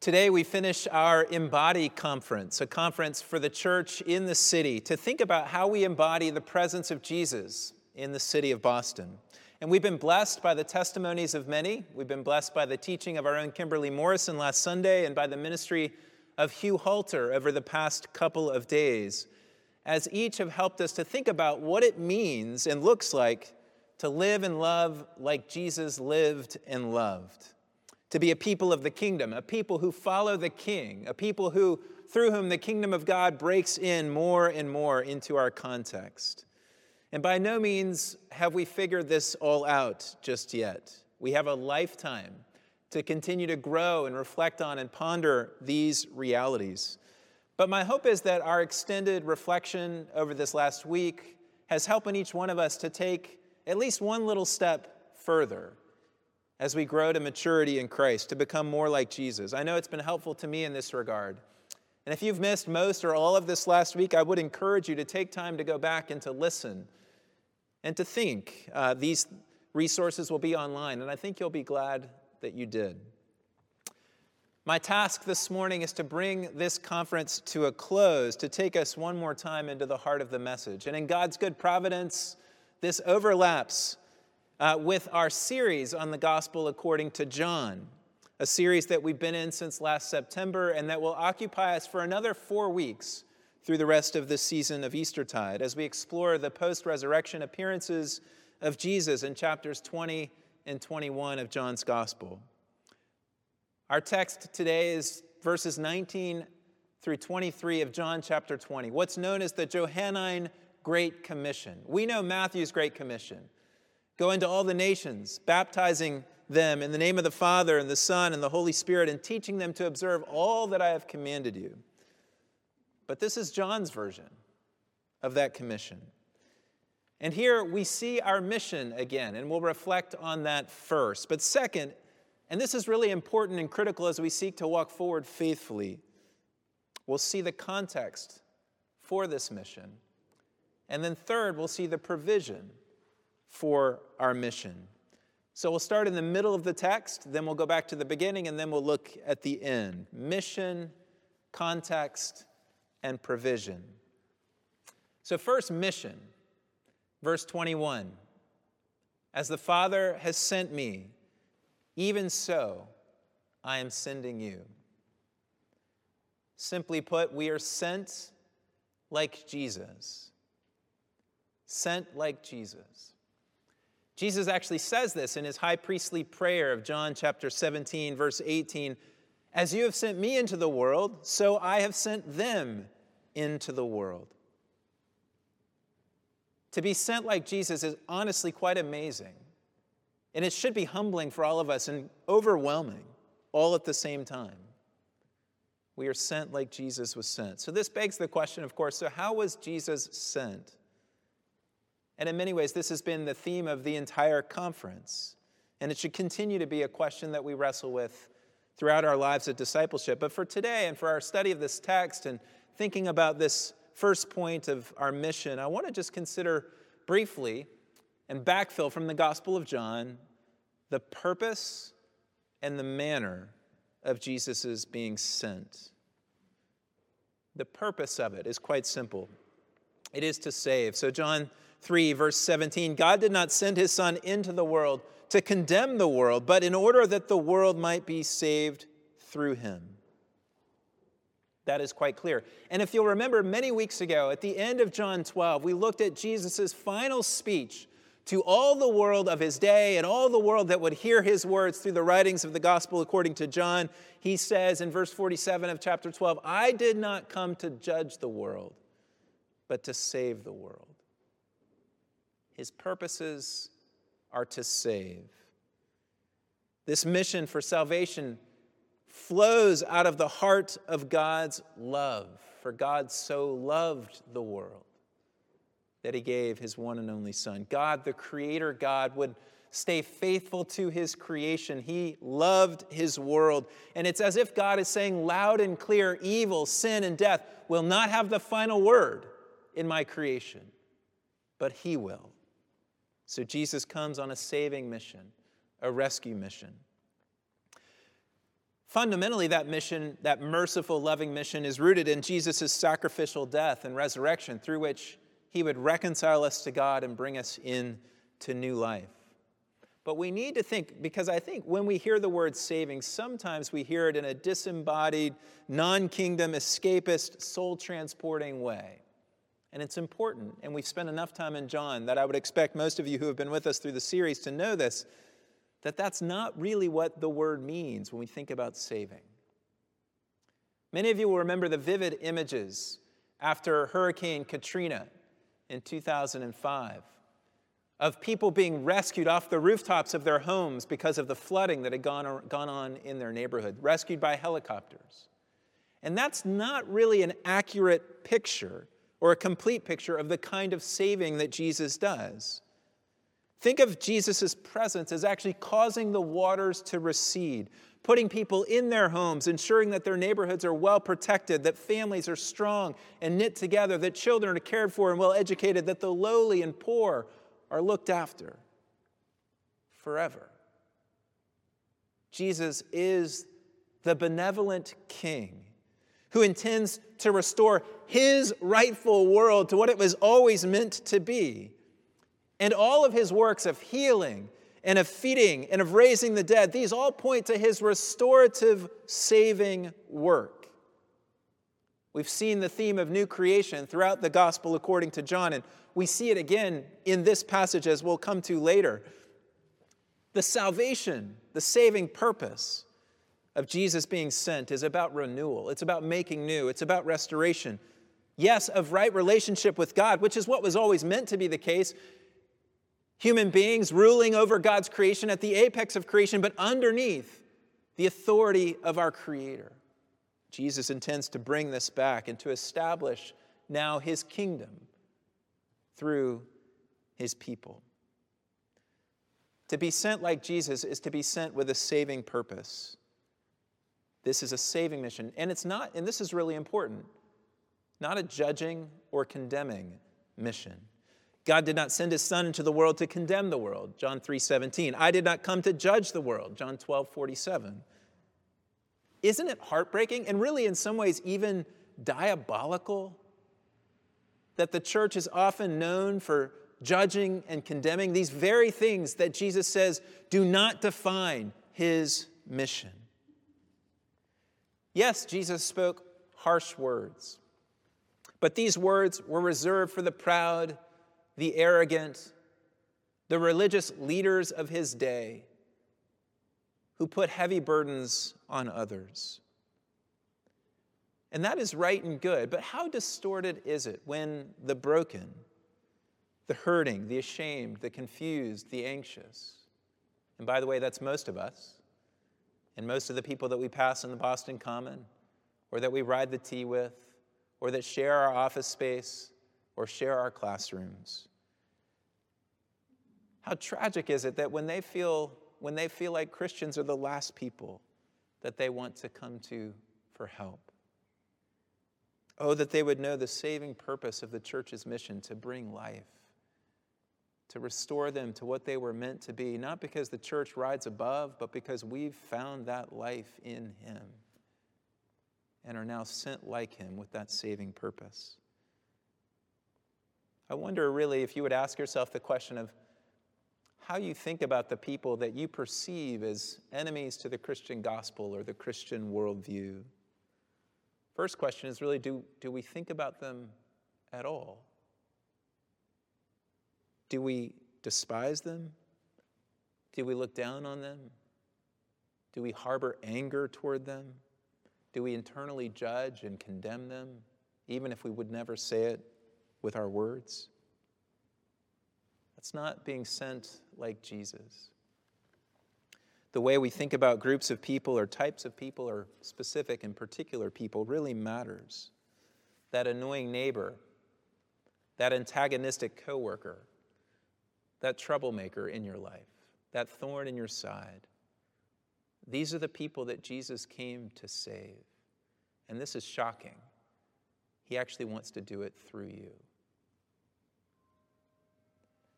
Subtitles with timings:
[0.00, 4.96] Today, we finish our Embody Conference, a conference for the church in the city to
[4.96, 9.18] think about how we embody the presence of Jesus in the city of Boston.
[9.60, 11.84] And we've been blessed by the testimonies of many.
[11.92, 15.26] We've been blessed by the teaching of our own Kimberly Morrison last Sunday and by
[15.26, 15.92] the ministry
[16.38, 19.26] of Hugh Halter over the past couple of days,
[19.84, 23.52] as each have helped us to think about what it means and looks like
[23.98, 27.48] to live and love like Jesus lived and loved
[28.10, 31.50] to be a people of the kingdom, a people who follow the king, a people
[31.50, 36.44] who, through whom the kingdom of God breaks in more and more into our context.
[37.12, 40.92] And by no means have we figured this all out just yet.
[41.18, 42.34] We have a lifetime
[42.90, 46.98] to continue to grow and reflect on and ponder these realities.
[47.56, 52.34] But my hope is that our extended reflection over this last week has helped each
[52.34, 55.74] one of us to take at least one little step further
[56.60, 59.54] as we grow to maturity in Christ, to become more like Jesus.
[59.54, 61.38] I know it's been helpful to me in this regard.
[62.04, 64.94] And if you've missed most or all of this last week, I would encourage you
[64.96, 66.86] to take time to go back and to listen
[67.82, 68.68] and to think.
[68.74, 69.26] Uh, these
[69.72, 72.10] resources will be online, and I think you'll be glad
[72.42, 73.00] that you did.
[74.66, 78.98] My task this morning is to bring this conference to a close, to take us
[78.98, 80.86] one more time into the heart of the message.
[80.86, 82.36] And in God's good providence,
[82.82, 83.96] this overlaps
[84.60, 87.86] uh, with our series on the gospel according to John,
[88.38, 92.02] a series that we've been in since last September and that will occupy us for
[92.02, 93.24] another four weeks
[93.64, 98.20] through the rest of the season of Eastertide as we explore the post resurrection appearances
[98.60, 100.30] of Jesus in chapters 20
[100.66, 102.38] and 21 of John's gospel.
[103.88, 106.46] Our text today is verses 19
[107.00, 110.50] through 23 of John chapter 20, what's known as the Johannine
[110.82, 111.78] Great Commission.
[111.86, 113.40] We know Matthew's Great Commission
[114.20, 117.96] Go into all the nations, baptizing them in the name of the Father and the
[117.96, 121.56] Son and the Holy Spirit, and teaching them to observe all that I have commanded
[121.56, 121.78] you.
[123.06, 124.28] But this is John's version
[125.22, 126.02] of that commission.
[127.18, 131.30] And here we see our mission again, and we'll reflect on that first.
[131.30, 131.94] But second,
[132.50, 135.98] and this is really important and critical as we seek to walk forward faithfully,
[137.06, 138.42] we'll see the context
[139.00, 139.90] for this mission.
[140.90, 142.68] And then third, we'll see the provision
[143.50, 144.74] for our mission.
[145.52, 148.04] So we'll start in the middle of the text, then we'll go back to the
[148.04, 150.90] beginning, and then we'll look at the end mission,
[151.52, 152.46] context,
[153.02, 153.82] and provision.
[155.22, 156.18] So, first, mission.
[157.22, 158.10] Verse 21
[159.34, 161.08] As the Father has sent me,
[161.96, 162.88] even so
[163.62, 164.62] I am sending you.
[166.56, 168.32] Simply put, we are sent
[169.10, 170.30] like Jesus.
[171.66, 173.12] Sent like Jesus.
[174.20, 178.94] Jesus actually says this in his high priestly prayer of John chapter 17, verse 18
[179.54, 182.84] As you have sent me into the world, so I have sent them
[183.34, 184.26] into the world.
[186.72, 189.32] To be sent like Jesus is honestly quite amazing.
[190.34, 193.04] And it should be humbling for all of us and overwhelming
[193.52, 194.52] all at the same time.
[195.96, 197.58] We are sent like Jesus was sent.
[197.58, 200.76] So, this begs the question, of course so, how was Jesus sent?
[202.20, 205.36] And in many ways, this has been the theme of the entire conference.
[205.80, 208.28] And it should continue to be a question that we wrestle with
[208.76, 210.20] throughout our lives of discipleship.
[210.20, 212.38] But for today and for our study of this text and
[212.76, 216.66] thinking about this first point of our mission, I want to just consider
[217.06, 217.66] briefly
[218.28, 220.18] and backfill from the Gospel of John
[220.90, 221.94] the purpose
[222.60, 223.48] and the manner
[224.02, 225.90] of Jesus' being sent.
[227.56, 229.30] The purpose of it is quite simple
[230.12, 230.96] it is to save.
[230.96, 231.48] So, John
[231.80, 236.08] 3, verse 17 God did not send his Son into the world to condemn the
[236.08, 238.86] world, but in order that the world might be saved
[239.18, 239.80] through him.
[241.66, 242.42] That is quite clear.
[242.70, 246.00] And if you'll remember, many weeks ago, at the end of John 12, we looked
[246.00, 247.86] at Jesus' final speech
[248.26, 251.46] to all the world of his day and all the world that would hear his
[251.46, 253.88] words through the writings of the gospel according to John.
[254.18, 258.28] He says in verse 47 of chapter 12, I did not come to judge the
[258.28, 258.74] world,
[259.68, 260.86] but to save the world.
[262.54, 263.70] His purposes
[264.32, 265.28] are to save.
[266.86, 268.38] This mission for salvation
[269.06, 272.28] flows out of the heart of God's love,
[272.62, 274.84] for God so loved the world
[276.02, 277.66] that he gave his one and only Son.
[277.68, 279.34] God, the Creator God, would
[279.70, 281.80] stay faithful to his creation.
[281.80, 283.66] He loved his world.
[283.94, 287.82] And it's as if God is saying loud and clear evil, sin, and death will
[287.82, 289.26] not have the final word
[289.74, 290.62] in my creation,
[291.58, 292.30] but he will.
[293.30, 295.20] So Jesus comes on a saving mission,
[295.82, 296.74] a rescue mission.
[298.88, 304.58] Fundamentally, that mission, that merciful, loving mission, is rooted in Jesus' sacrificial death and resurrection,
[304.58, 305.16] through which
[305.48, 308.00] he would reconcile us to God and bring us in
[308.40, 309.10] to new life.
[310.02, 313.70] But we need to think, because I think when we hear the word saving, sometimes
[313.70, 315.36] we hear it in a disembodied,
[315.68, 318.98] non kingdom, escapist, soul transporting way.
[319.72, 322.98] And it's important, and we've spent enough time in John that I would expect most
[322.98, 325.06] of you who have been with us through the series to know this
[325.82, 329.22] that that's not really what the word means when we think about saving.
[330.92, 332.98] Many of you will remember the vivid images
[333.40, 335.06] after Hurricane Katrina
[335.70, 337.02] in 2005
[338.00, 341.92] of people being rescued off the rooftops of their homes because of the flooding that
[341.92, 345.28] had gone, gone on in their neighborhood, rescued by helicopters.
[346.02, 348.88] And that's not really an accurate picture
[349.20, 352.62] or a complete picture of the kind of saving that Jesus does.
[353.60, 357.68] Think of Jesus' presence as actually causing the waters to recede,
[358.02, 362.36] putting people in their homes, ensuring that their neighborhoods are well protected, that families are
[362.36, 366.62] strong and knit together, that children are cared for and well educated, that the lowly
[366.62, 367.26] and poor
[367.70, 368.56] are looked after
[370.02, 370.48] forever.
[372.30, 373.46] Jesus is
[374.02, 375.64] the benevolent king
[376.30, 381.70] who intends to restore his rightful world to what it was always meant to be
[382.60, 384.48] and all of his works of healing
[384.84, 389.92] and of feeding and of raising the dead, these all point to his restorative, saving
[390.08, 390.68] work.
[392.12, 395.62] We've seen the theme of new creation throughout the gospel according to John, and
[395.94, 399.02] we see it again in this passage as we'll come to later.
[400.32, 402.84] The salvation, the saving purpose
[403.56, 407.78] of Jesus being sent is about renewal, it's about making new, it's about restoration.
[408.36, 411.58] Yes, of right relationship with God, which is what was always meant to be the
[411.58, 411.92] case,
[413.18, 417.42] human beings ruling over God's creation at the apex of creation, but underneath
[417.96, 419.72] the authority of our Creator.
[420.50, 423.34] Jesus intends to bring this back and to establish
[423.68, 424.70] now his kingdom
[425.96, 426.42] through
[427.16, 427.82] his people.
[429.68, 432.96] To be sent like Jesus is to be sent with a saving purpose.
[434.22, 435.32] This is a saving mission.
[435.36, 437.06] And it's not, and this is really important,
[438.00, 439.92] not a judging or condemning
[440.36, 440.74] mission.
[441.46, 444.94] God did not send his son into the world to condemn the world, John 3:17.
[444.94, 447.82] I did not come to judge the world, John 12:47.
[449.22, 451.66] Isn't it heartbreaking and really in some ways even
[452.02, 453.18] diabolical
[454.56, 456.52] that the church is often known for
[456.82, 462.99] judging and condemning these very things that Jesus says do not define his mission?
[464.92, 466.04] Yes, Jesus spoke
[466.36, 467.38] harsh words,
[468.40, 470.76] but these words were reserved for the proud
[471.40, 472.32] the arrogant,
[473.28, 475.42] the religious leaders of his day
[476.98, 479.40] who put heavy burdens on others.
[481.32, 485.32] And that is right and good, but how distorted is it when the broken,
[486.46, 489.54] the hurting, the ashamed, the confused, the anxious,
[490.36, 491.79] and by the way, that's most of us,
[492.80, 495.04] and most of the people that we pass in the Boston Common,
[495.70, 496.94] or that we ride the T with,
[497.60, 499.32] or that share our office space,
[499.76, 501.28] or share our classrooms.
[503.42, 506.96] How tragic is it that when they feel when they feel like Christians are the
[506.96, 507.82] last people
[508.40, 509.74] that they want to come to
[510.14, 510.72] for help?
[512.38, 516.06] Oh, that they would know the saving purpose of the church's mission to bring life,
[517.50, 520.86] to restore them to what they were meant to be, not because the church rides
[520.86, 524.02] above, but because we've found that life in Him
[525.64, 528.36] and are now sent like Him with that saving purpose.
[530.48, 532.72] I wonder really if you would ask yourself the question of
[533.80, 538.34] how you think about the people that you perceive as enemies to the Christian gospel
[538.34, 539.82] or the Christian worldview.
[541.16, 543.48] First question is really do, do we think about them
[544.12, 544.64] at all?
[547.10, 547.52] Do we
[547.82, 548.72] despise them?
[549.94, 550.98] Do we look down on them?
[552.32, 554.06] Do we harbor anger toward them?
[554.92, 557.08] Do we internally judge and condemn them,
[557.68, 559.00] even if we would never say it
[559.60, 560.48] with our words?
[562.36, 564.70] That's not being sent like Jesus.
[566.32, 569.94] The way we think about groups of people or types of people or specific and
[569.96, 571.90] particular people really matters.
[572.70, 573.74] That annoying neighbor,
[574.96, 576.66] that antagonistic coworker,
[577.80, 579.28] that troublemaker in your life,
[579.72, 581.06] that thorn in your side.
[582.26, 584.84] These are the people that Jesus came to save.
[585.68, 586.56] And this is shocking.
[587.64, 589.32] He actually wants to do it through you.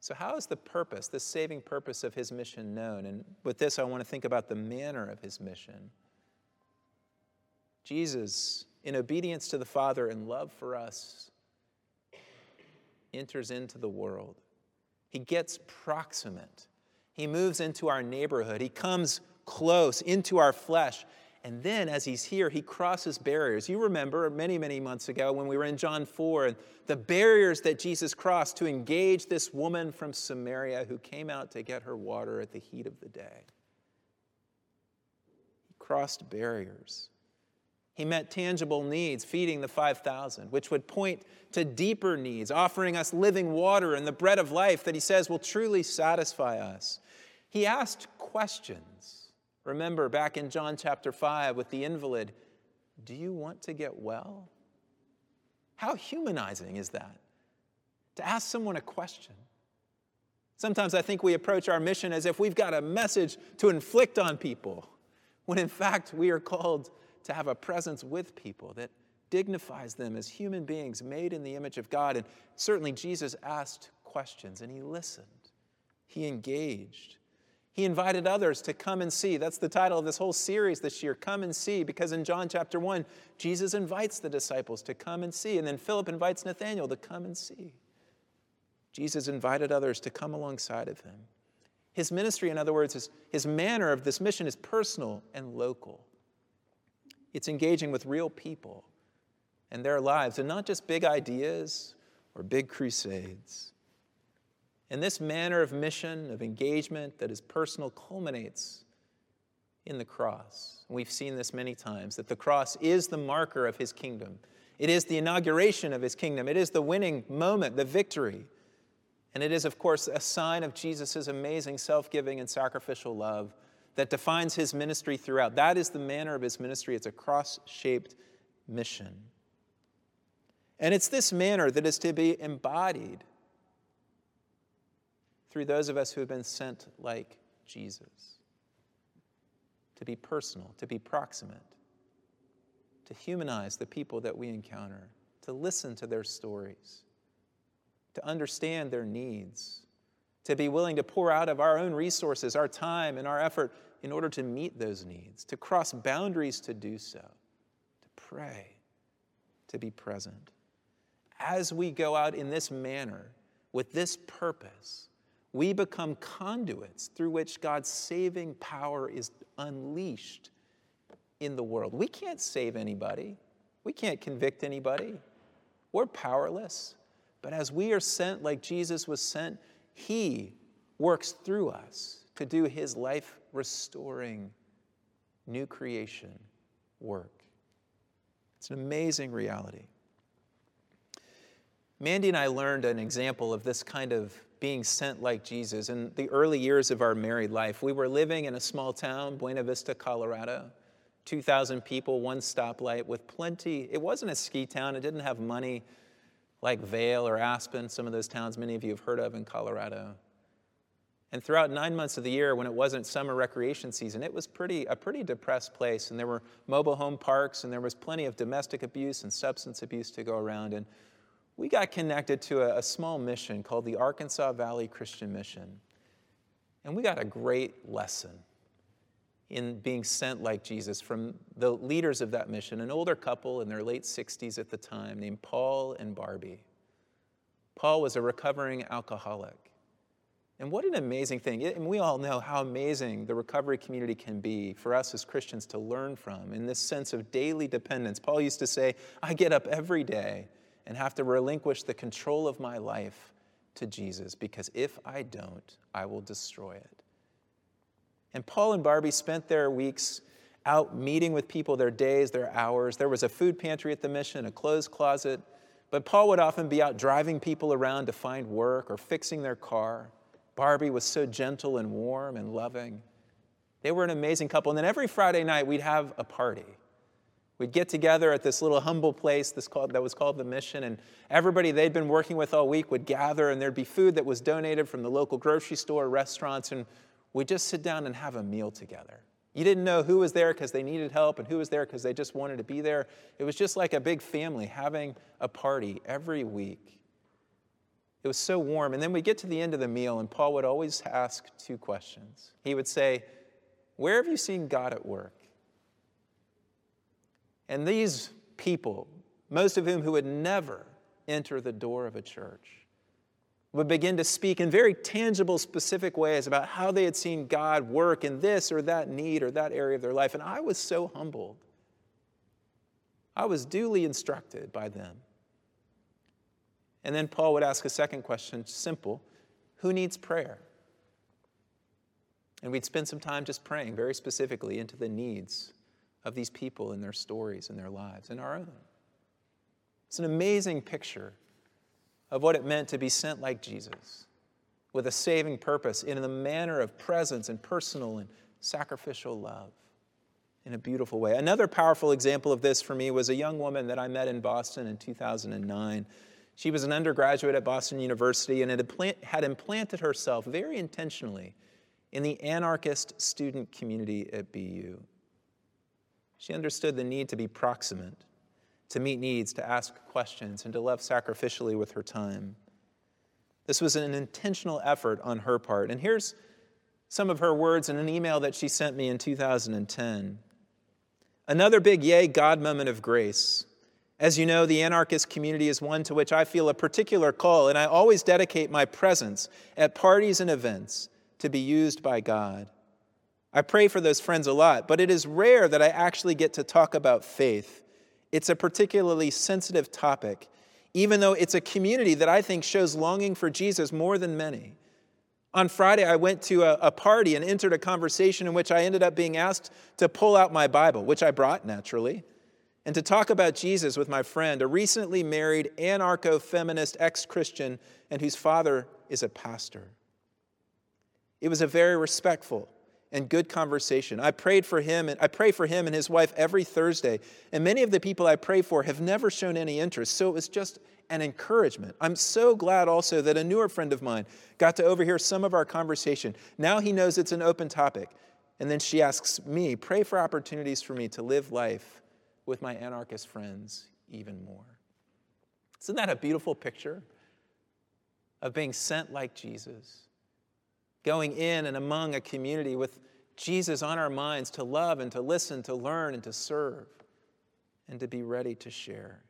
[0.01, 3.07] So, how is the purpose, the saving purpose of his mission known?
[3.07, 5.91] And with this, I want to think about the manner of his mission.
[7.85, 11.31] Jesus, in obedience to the Father and love for us,
[13.15, 14.41] enters into the world.
[15.13, 16.69] He gets proximate.
[17.13, 18.63] He moves into our neighborhood.
[18.63, 21.05] He comes close into our flesh.
[21.45, 23.69] And then, as he's here, he crosses barriers.
[23.69, 27.61] You remember many, many months ago when we were in John 4 and the barriers
[27.61, 31.97] that Jesus crossed to engage this woman from Samaria who came out to get her
[31.97, 33.45] water at the heat of the day.
[35.69, 37.11] He crossed barriers.
[37.95, 41.23] He met tangible needs, feeding the 5,000, which would point
[41.53, 45.29] to deeper needs, offering us living water and the bread of life that he says
[45.29, 47.01] will truly satisfy us.
[47.51, 49.29] He asked questions.
[49.65, 52.33] Remember back in John chapter 5 with the invalid,
[53.05, 54.49] do you want to get well?
[55.77, 57.17] How humanizing is that?
[58.17, 59.35] To ask someone a question.
[60.57, 64.19] Sometimes I think we approach our mission as if we've got a message to inflict
[64.19, 64.89] on people,
[65.45, 66.91] when in fact we are called
[67.23, 68.91] to have a presence with people that
[69.31, 72.17] dignifies them as human beings made in the image of God.
[72.17, 75.27] And certainly Jesus asked questions and he listened,
[76.07, 77.17] he engaged.
[77.73, 79.39] He invited others to come and see.
[79.39, 82.47] That's the title of this whole series this year, Come and See, because in John
[82.47, 83.07] chapter 1,
[83.39, 87.25] Jesus invites the disciples to come and see, and then Philip invites Nathanael to come
[87.25, 87.73] and see.
[88.93, 91.15] Jesus invited others to come alongside of him.
[91.95, 96.05] His ministry, in other words, his, his manner of this mission is personal and local.
[97.33, 98.85] It's engaging with real people
[99.71, 101.95] and their lives, and not just big ideas
[102.35, 103.73] or big crusades.
[104.91, 108.85] And this manner of mission, of engagement that is personal, culminates
[109.87, 110.85] in the cross.
[110.89, 114.39] We've seen this many times that the cross is the marker of his kingdom.
[114.79, 116.49] It is the inauguration of his kingdom.
[116.49, 118.47] It is the winning moment, the victory.
[119.35, 123.55] And it is, of course, a sign of Jesus' amazing self giving and sacrificial love
[123.95, 125.55] that defines his ministry throughout.
[125.57, 126.95] That is the manner of his ministry.
[126.95, 128.15] It's a cross shaped
[128.67, 129.15] mission.
[130.79, 133.25] And it's this manner that is to be embodied
[135.51, 138.39] through those of us who have been sent like Jesus.
[139.97, 141.63] To be personal, to be proximate,
[143.07, 145.09] to humanize the people that we encounter,
[145.43, 147.03] to listen to their stories,
[148.15, 149.83] to understand their needs,
[150.45, 153.73] to be willing to pour out of our own resources, our time, and our effort
[154.03, 158.67] in order to meet those needs, to cross boundaries to do so, to pray,
[159.69, 160.51] to be present.
[161.39, 163.31] As we go out in this manner,
[163.73, 165.09] with this purpose,
[165.53, 170.51] we become conduits through which God's saving power is unleashed
[171.41, 171.93] in the world.
[171.93, 173.37] We can't save anybody,
[173.85, 175.15] we can't convict anybody.
[175.93, 176.95] We're powerless.
[177.43, 179.59] But as we are sent like Jesus was sent,
[179.95, 180.55] he
[180.99, 184.51] works through us to do His life restoring,
[185.47, 186.39] new creation
[187.01, 187.43] work.
[188.59, 189.87] It's an amazing reality.
[192.01, 196.13] Mandy and I learned an example of this kind of being sent like Jesus in
[196.15, 197.83] the early years of our married life.
[197.83, 200.71] We were living in a small town, Buena Vista, Colorado.
[201.25, 203.89] 2,000 people, one stoplight with plenty.
[203.93, 205.85] It wasn't a ski town, it didn't have money
[206.63, 209.45] like Vail or Aspen, some of those towns many of you have heard of in
[209.45, 210.15] Colorado.
[211.33, 214.47] And throughout nine months of the year, when it wasn't summer recreation season, it was
[214.47, 216.11] pretty, a pretty depressed place.
[216.11, 219.83] And there were mobile home parks, and there was plenty of domestic abuse and substance
[219.83, 220.75] abuse to go around.
[220.75, 220.85] And
[221.57, 225.81] we got connected to a, a small mission called the Arkansas Valley Christian Mission.
[226.85, 228.33] And we got a great lesson
[229.53, 233.69] in being sent like Jesus from the leaders of that mission, an older couple in
[233.69, 236.63] their late 60s at the time named Paul and Barbie.
[237.77, 239.57] Paul was a recovering alcoholic.
[240.59, 241.65] And what an amazing thing.
[241.65, 245.67] And we all know how amazing the recovery community can be for us as Christians
[245.67, 248.21] to learn from in this sense of daily dependence.
[248.21, 250.47] Paul used to say, I get up every day
[250.87, 253.33] and have to relinquish the control of my life
[253.75, 257.02] to Jesus because if I don't, I will destroy it.
[258.35, 260.23] And Paul and Barbie spent their weeks
[260.65, 262.97] out meeting with people, their days, their hours.
[262.97, 265.41] There was a food pantry at the mission, a clothes closet.
[265.91, 269.57] But Paul would often be out driving people around to find work or fixing their
[269.57, 270.09] car.
[270.55, 273.03] Barbie was so gentle and warm and loving.
[273.83, 274.71] They were an amazing couple.
[274.71, 276.65] And then every Friday night, we'd have a party.
[277.59, 280.99] We'd get together at this little humble place called, that was called the Mission, and
[281.31, 284.41] everybody they'd been working with all week would gather, and there'd be food that was
[284.41, 286.87] donated from the local grocery store, restaurants, and
[287.33, 289.21] we just sit down and have a meal together.
[289.55, 292.03] You didn't know who was there because they needed help and who was there because
[292.03, 293.07] they just wanted to be there.
[293.39, 296.99] It was just like a big family having a party every week.
[298.23, 298.95] It was so warm.
[298.95, 301.45] And then we get to the end of the meal, and Paul would always ask
[301.59, 302.53] two questions.
[302.63, 303.25] He would say,
[303.97, 305.35] Where have you seen God at work?
[307.69, 309.09] And these people,
[309.51, 310.87] most of whom who would never
[311.27, 312.82] enter the door of a church,
[313.73, 317.89] would begin to speak in very tangible, specific ways about how they had seen God
[317.89, 320.35] work in this or that need or that area of their life.
[320.35, 321.57] And I was so humbled.
[323.35, 325.17] I was duly instructed by them.
[327.03, 329.23] And then Paul would ask a second question simple
[329.77, 330.59] Who needs prayer?
[332.63, 335.73] And we'd spend some time just praying very specifically into the needs
[336.25, 338.71] of these people and their stories and their lives and our own.
[340.07, 341.33] It's an amazing picture
[342.33, 344.27] of what it meant to be sent like Jesus
[344.95, 348.29] with a saving purpose in the manner of presence and personal and
[348.61, 349.71] sacrificial love
[350.65, 351.37] in a beautiful way.
[351.37, 354.41] Another powerful example of this for me was a young woman that I met in
[354.41, 356.07] Boston in 2009.
[356.57, 358.71] She was an undergraduate at Boston University and
[359.23, 361.55] had implanted herself very intentionally
[362.13, 364.99] in the anarchist student community at BU.
[366.39, 368.25] She understood the need to be proximate
[368.93, 372.55] to meet needs, to ask questions, and to love sacrificially with her time.
[373.67, 375.91] This was an intentional effort on her part.
[375.91, 376.35] And here's
[377.09, 380.39] some of her words in an email that she sent me in 2010.
[381.49, 383.65] Another big yay God moment of grace.
[384.21, 387.69] As you know, the anarchist community is one to which I feel a particular call,
[387.69, 391.09] and I always dedicate my presence at parties and events
[391.39, 392.69] to be used by God.
[393.55, 396.53] I pray for those friends a lot, but it is rare that I actually get
[396.55, 397.83] to talk about faith
[398.33, 400.49] it's a particularly sensitive topic,
[400.95, 404.75] even though it's a community that I think shows longing for Jesus more than many.
[405.55, 408.85] On Friday, I went to a, a, party and entered a conversation in which I
[408.85, 412.25] ended up being asked to pull out my Bible, which I brought naturally,
[412.87, 417.79] and to talk about Jesus with my friend, a recently married anarcho feminist ex Christian
[418.11, 419.91] and whose father is a pastor.
[421.43, 422.69] It was a very respectful
[423.13, 424.19] and good conversation.
[424.19, 427.21] I prayed for him and I pray for him and his wife every Thursday.
[427.53, 430.17] And many of the people I pray for have never shown any interest.
[430.17, 430.79] So it was just
[431.11, 431.95] an encouragement.
[432.01, 434.25] I'm so glad also that a newer friend of mine
[434.57, 436.35] got to overhear some of our conversation.
[436.57, 438.09] Now he knows it's an open topic.
[438.59, 442.01] And then she asks me, pray for opportunities for me to live life
[442.47, 444.65] with my anarchist friends even more.
[445.83, 447.03] Isn't that a beautiful picture
[448.41, 450.03] of being sent like Jesus?
[451.03, 453.01] going in and among a community with
[453.37, 456.87] Jesus on our minds to love and to listen, to learn and to serve,
[457.89, 459.21] and to be ready to share.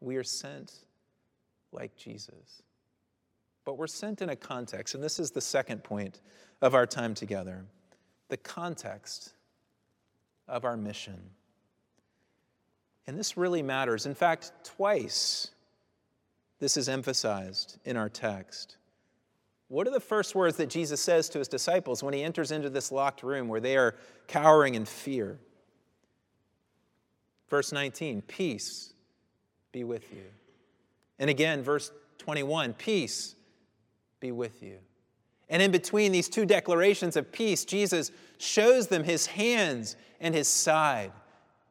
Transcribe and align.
We 0.00 0.16
are 0.16 0.24
sent 0.24 0.72
like 1.72 1.96
Jesus. 1.96 2.62
But 3.64 3.78
we're 3.78 3.86
sent 3.86 4.22
in 4.22 4.30
a 4.30 4.36
context, 4.36 4.94
and 4.94 5.04
this 5.04 5.18
is 5.18 5.30
the 5.30 5.40
second 5.40 5.84
point 5.84 6.20
of 6.62 6.74
our 6.74 6.86
time 6.86 7.14
together 7.14 7.64
the 8.28 8.36
context 8.36 9.32
of 10.46 10.64
our 10.64 10.76
mission. 10.76 11.20
And 13.08 13.18
this 13.18 13.36
really 13.36 13.62
matters. 13.62 14.06
In 14.06 14.14
fact, 14.14 14.52
twice 14.62 15.50
this 16.60 16.76
is 16.76 16.88
emphasized 16.88 17.78
in 17.84 17.96
our 17.96 18.08
text. 18.08 18.76
What 19.70 19.86
are 19.86 19.92
the 19.92 20.00
first 20.00 20.34
words 20.34 20.56
that 20.56 20.68
Jesus 20.68 21.00
says 21.00 21.28
to 21.28 21.38
his 21.38 21.46
disciples 21.46 22.02
when 22.02 22.12
he 22.12 22.24
enters 22.24 22.50
into 22.50 22.68
this 22.68 22.90
locked 22.90 23.22
room 23.22 23.46
where 23.46 23.60
they 23.60 23.76
are 23.76 23.94
cowering 24.26 24.74
in 24.74 24.84
fear? 24.84 25.38
Verse 27.48 27.70
19, 27.70 28.22
peace 28.22 28.92
be 29.70 29.84
with 29.84 30.12
you. 30.12 30.24
And 31.20 31.30
again, 31.30 31.62
verse 31.62 31.92
21, 32.18 32.72
peace 32.72 33.36
be 34.18 34.32
with 34.32 34.60
you. 34.60 34.78
And 35.48 35.62
in 35.62 35.70
between 35.70 36.10
these 36.10 36.28
two 36.28 36.46
declarations 36.46 37.14
of 37.14 37.30
peace, 37.30 37.64
Jesus 37.64 38.10
shows 38.38 38.88
them 38.88 39.04
his 39.04 39.26
hands 39.26 39.94
and 40.20 40.34
his 40.34 40.48
side. 40.48 41.12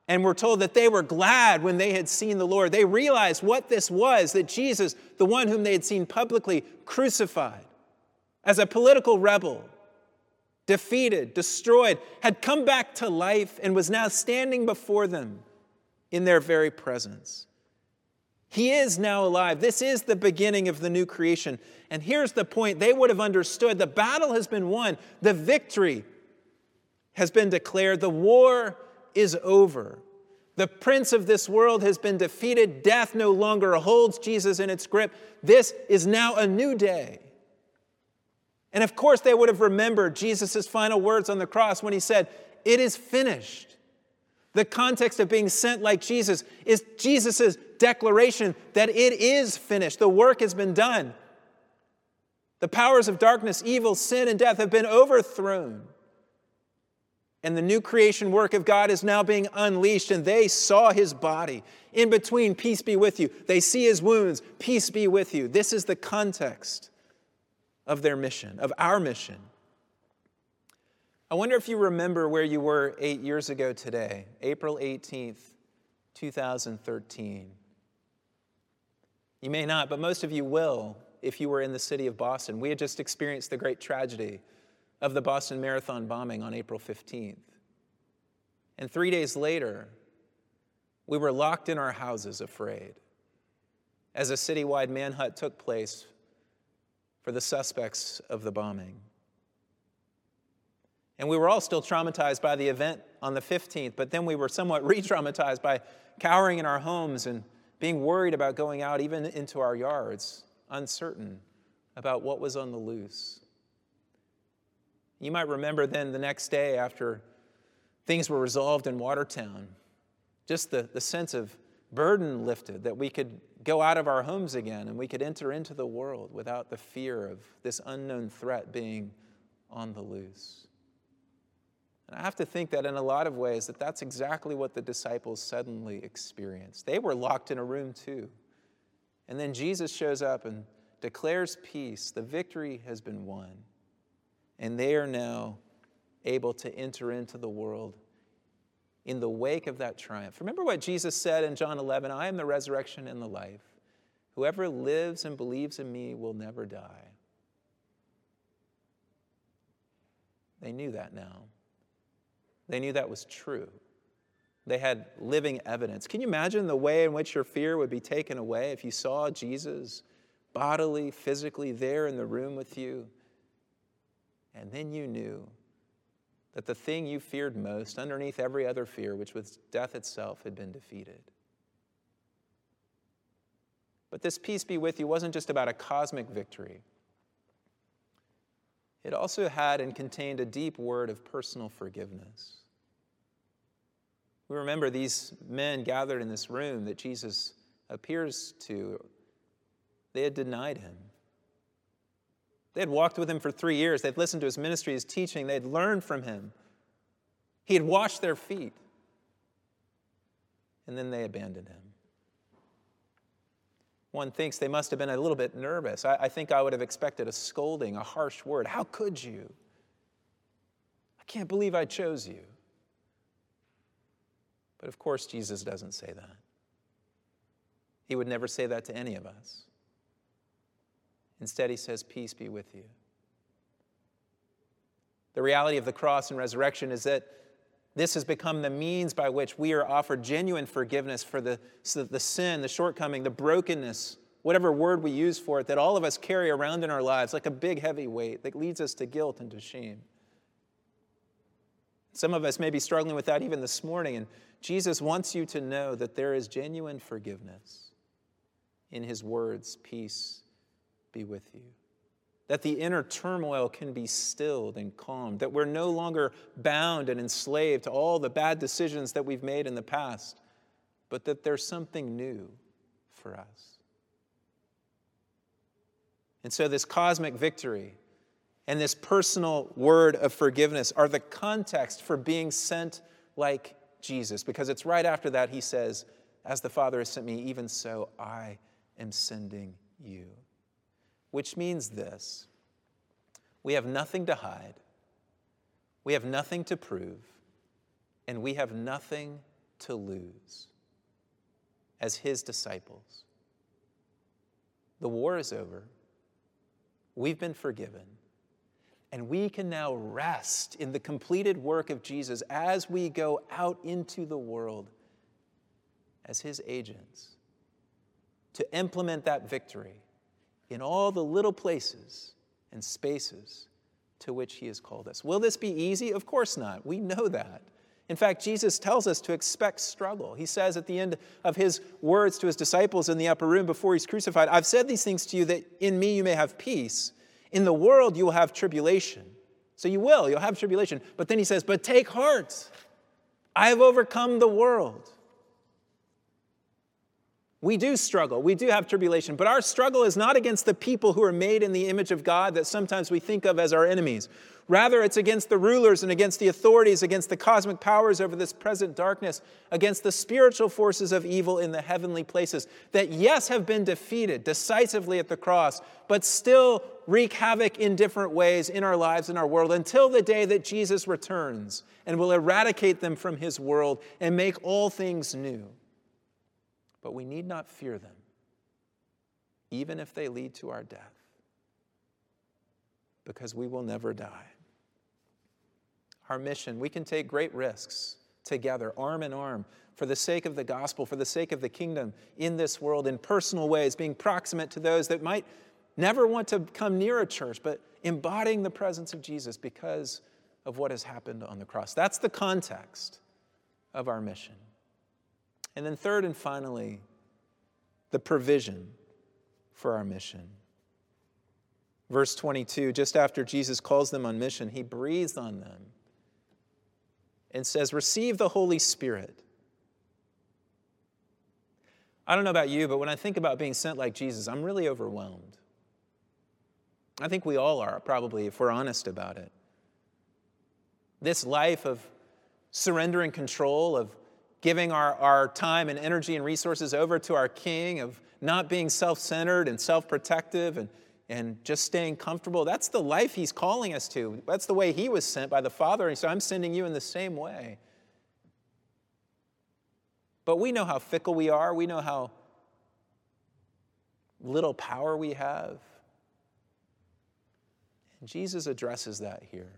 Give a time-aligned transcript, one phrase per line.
[0.08, 2.72] And we're told that they were glad when they had seen the Lord.
[2.72, 7.66] They realized what this was that Jesus, the one whom they had seen publicly crucified,
[8.44, 9.68] as a political rebel,
[10.66, 15.40] defeated, destroyed, had come back to life and was now standing before them
[16.12, 17.48] in their very presence.
[18.50, 19.62] He is now alive.
[19.62, 21.60] This is the beginning of the new creation.
[21.92, 26.04] And here's the point they would have understood the battle has been won, the victory
[27.14, 28.76] has been declared, the war
[29.14, 30.00] is over.
[30.56, 32.84] The prince of this world has been defeated.
[32.84, 35.14] Death no longer holds Jesus in its grip.
[35.42, 37.20] This is now a new day.
[38.72, 42.00] And of course, they would have remembered Jesus' final words on the cross when he
[42.00, 42.28] said,
[42.66, 43.76] It is finished.
[44.54, 50.00] The context of being sent like Jesus is Jesus' declaration that it is finished.
[50.00, 51.14] The work has been done.
[52.60, 55.84] The powers of darkness, evil, sin, and death have been overthrown.
[57.42, 61.14] And the new creation work of God is now being unleashed, and they saw his
[61.14, 61.64] body.
[61.94, 63.30] In between, peace be with you.
[63.48, 65.48] They see his wounds, peace be with you.
[65.48, 66.90] This is the context
[67.90, 69.36] of their mission, of our mission.
[71.32, 75.40] I wonder if you remember where you were eight years ago today, April 18th,
[76.14, 77.50] 2013.
[79.42, 82.16] You may not, but most of you will if you were in the city of
[82.16, 82.60] Boston.
[82.60, 84.40] We had just experienced the great tragedy
[85.02, 87.38] of the Boston Marathon bombing on April 15th.
[88.78, 89.88] And three days later,
[91.08, 92.94] we were locked in our houses afraid
[94.14, 96.06] as a citywide manhunt took place
[97.22, 99.00] for the suspects of the bombing.
[101.18, 104.36] And we were all still traumatized by the event on the 15th, but then we
[104.36, 105.82] were somewhat re traumatized by
[106.20, 107.44] cowering in our homes and
[107.80, 111.40] being worried about going out even into our yards, uncertain
[111.96, 113.42] about what was on the loose.
[115.20, 117.22] You might remember then the next day after
[118.06, 119.68] things were resolved in Watertown,
[120.48, 121.56] just the, the sense of
[121.92, 125.52] burden lifted that we could go out of our homes again and we could enter
[125.52, 129.12] into the world without the fear of this unknown threat being
[129.70, 130.68] on the loose.
[132.08, 134.74] And I have to think that in a lot of ways that that's exactly what
[134.74, 136.86] the disciples suddenly experienced.
[136.86, 138.30] They were locked in a room too.
[139.28, 140.64] And then Jesus shows up and
[141.02, 142.12] declares peace.
[142.12, 143.52] The victory has been won.
[144.58, 145.58] And they are now
[146.26, 147.96] able to enter into the world
[149.06, 150.40] in the wake of that triumph.
[150.40, 153.64] Remember what Jesus said in John 11 I am the resurrection and the life.
[154.36, 157.10] Whoever lives and believes in me will never die.
[160.62, 161.44] They knew that now.
[162.68, 163.70] They knew that was true.
[164.68, 166.06] They had living evidence.
[166.06, 168.92] Can you imagine the way in which your fear would be taken away if you
[168.92, 170.04] saw Jesus
[170.54, 173.08] bodily, physically there in the room with you?
[174.54, 175.48] And then you knew
[176.54, 180.56] that the thing you feared most, underneath every other fear, which was death itself, had
[180.56, 181.22] been defeated.
[184.10, 186.82] But this peace be with you wasn't just about a cosmic victory.
[189.04, 192.58] It also had and contained a deep word of personal forgiveness.
[194.50, 197.54] We remember these men gathered in this room that Jesus
[197.90, 199.00] appears to.
[200.14, 200.96] They had denied him.
[202.74, 204.02] They had walked with him for three years.
[204.02, 205.48] They'd listened to his ministry, his teaching.
[205.48, 206.52] They'd learned from him.
[207.66, 208.74] He had washed their feet.
[210.88, 211.82] And then they abandoned him.
[214.12, 216.04] One thinks they must have been a little bit nervous.
[216.04, 218.66] I, I think I would have expected a scolding, a harsh word.
[218.66, 219.52] How could you?
[221.20, 222.42] I can't believe I chose you.
[224.80, 226.38] But of course, Jesus doesn't say that.
[228.08, 229.66] He would never say that to any of us.
[231.42, 232.84] Instead, he says, Peace be with you.
[235.34, 237.28] The reality of the cross and resurrection is that
[237.96, 242.04] this has become the means by which we are offered genuine forgiveness for the, so
[242.04, 246.04] the sin, the shortcoming, the brokenness, whatever word we use for it, that all of
[246.04, 249.06] us carry around in our lives like a big, heavy weight that leads us to
[249.06, 250.02] guilt and to shame.
[252.14, 254.28] Some of us may be struggling with that even this morning, and
[254.62, 257.92] Jesus wants you to know that there is genuine forgiveness
[258.92, 260.44] in his words, peace
[261.12, 261.62] be with you.
[262.48, 265.40] That the inner turmoil can be stilled and calmed.
[265.40, 269.68] That we're no longer bound and enslaved to all the bad decisions that we've made
[269.68, 270.42] in the past,
[271.10, 272.50] but that there's something new
[273.14, 273.78] for us.
[276.44, 277.94] And so, this cosmic victory
[278.68, 283.02] and this personal word of forgiveness are the context for being sent
[283.36, 286.06] like Jesus, because it's right after that he says,
[286.46, 288.58] As the Father has sent me, even so I
[288.98, 290.26] am sending you
[291.32, 292.48] which means this
[293.64, 294.76] we have nothing to hide,
[296.04, 297.20] we have nothing to prove,
[298.28, 299.40] and we have nothing
[299.80, 300.68] to lose
[302.02, 303.24] as his disciples.
[305.02, 305.84] The war is over,
[307.16, 308.04] we've been forgiven.
[309.12, 313.80] And we can now rest in the completed work of Jesus as we go out
[313.84, 314.92] into the world
[316.26, 317.30] as his agents
[318.54, 320.04] to implement that victory
[320.70, 322.34] in all the little places
[322.72, 323.68] and spaces
[324.20, 325.24] to which He has called us.
[325.24, 326.12] Will this be easy?
[326.12, 326.86] Of course not.
[326.86, 327.62] We know that.
[328.10, 330.34] In fact, Jesus tells us to expect struggle.
[330.34, 333.68] He says at the end of his words to his disciples in the upper room
[333.68, 336.58] before he's crucified, I've said these things to you that in me you may have
[336.58, 337.14] peace.
[337.52, 339.24] In the world you will have tribulation.
[339.76, 341.02] So you will, you'll have tribulation.
[341.18, 342.68] But then he says, But take heart,
[343.56, 345.12] I have overcome the world.
[347.62, 348.42] We do struggle.
[348.42, 351.62] We do have tribulation, but our struggle is not against the people who are made
[351.62, 354.30] in the image of God that sometimes we think of as our enemies.
[354.70, 358.54] Rather, it's against the rulers and against the authorities, against the cosmic powers over this
[358.54, 359.42] present darkness,
[359.72, 364.46] against the spiritual forces of evil in the heavenly places that, yes, have been defeated
[364.46, 369.38] decisively at the cross, but still wreak havoc in different ways in our lives and
[369.38, 374.02] our world until the day that Jesus returns and will eradicate them from his world
[374.22, 375.66] and make all things new.
[377.02, 378.16] But we need not fear them,
[379.72, 381.14] even if they lead to our death,
[383.26, 384.46] because we will never die.
[386.30, 390.56] Our mission, we can take great risks together, arm in arm, for the sake of
[390.56, 394.16] the gospel, for the sake of the kingdom in this world, in personal ways, being
[394.16, 395.46] proximate to those that might
[395.98, 400.22] never want to come near a church, but embodying the presence of Jesus because
[400.66, 401.94] of what has happened on the cross.
[401.94, 403.20] That's the context
[403.94, 404.56] of our mission.
[405.76, 407.00] And then, third and finally,
[408.12, 408.92] the provision
[409.74, 410.50] for our mission.
[412.10, 415.86] Verse 22, just after Jesus calls them on mission, he breathes on them
[417.52, 419.44] and says, Receive the Holy Spirit.
[422.26, 424.64] I don't know about you, but when I think about being sent like Jesus, I'm
[424.64, 425.58] really overwhelmed.
[427.22, 429.52] I think we all are, probably, if we're honest about it.
[431.22, 432.00] This life of
[432.72, 434.16] surrendering control, of
[434.62, 438.90] giving our, our time and energy and resources over to our King, of not being
[438.90, 440.90] self centered and self protective and,
[441.30, 442.66] and just staying comfortable.
[442.66, 444.42] That's the life He's calling us to.
[444.48, 446.10] That's the way He was sent by the Father.
[446.10, 447.78] And so I'm sending you in the same way.
[450.46, 452.32] But we know how fickle we are, we know how
[454.42, 455.80] little power we have.
[458.20, 459.72] And Jesus addresses that here.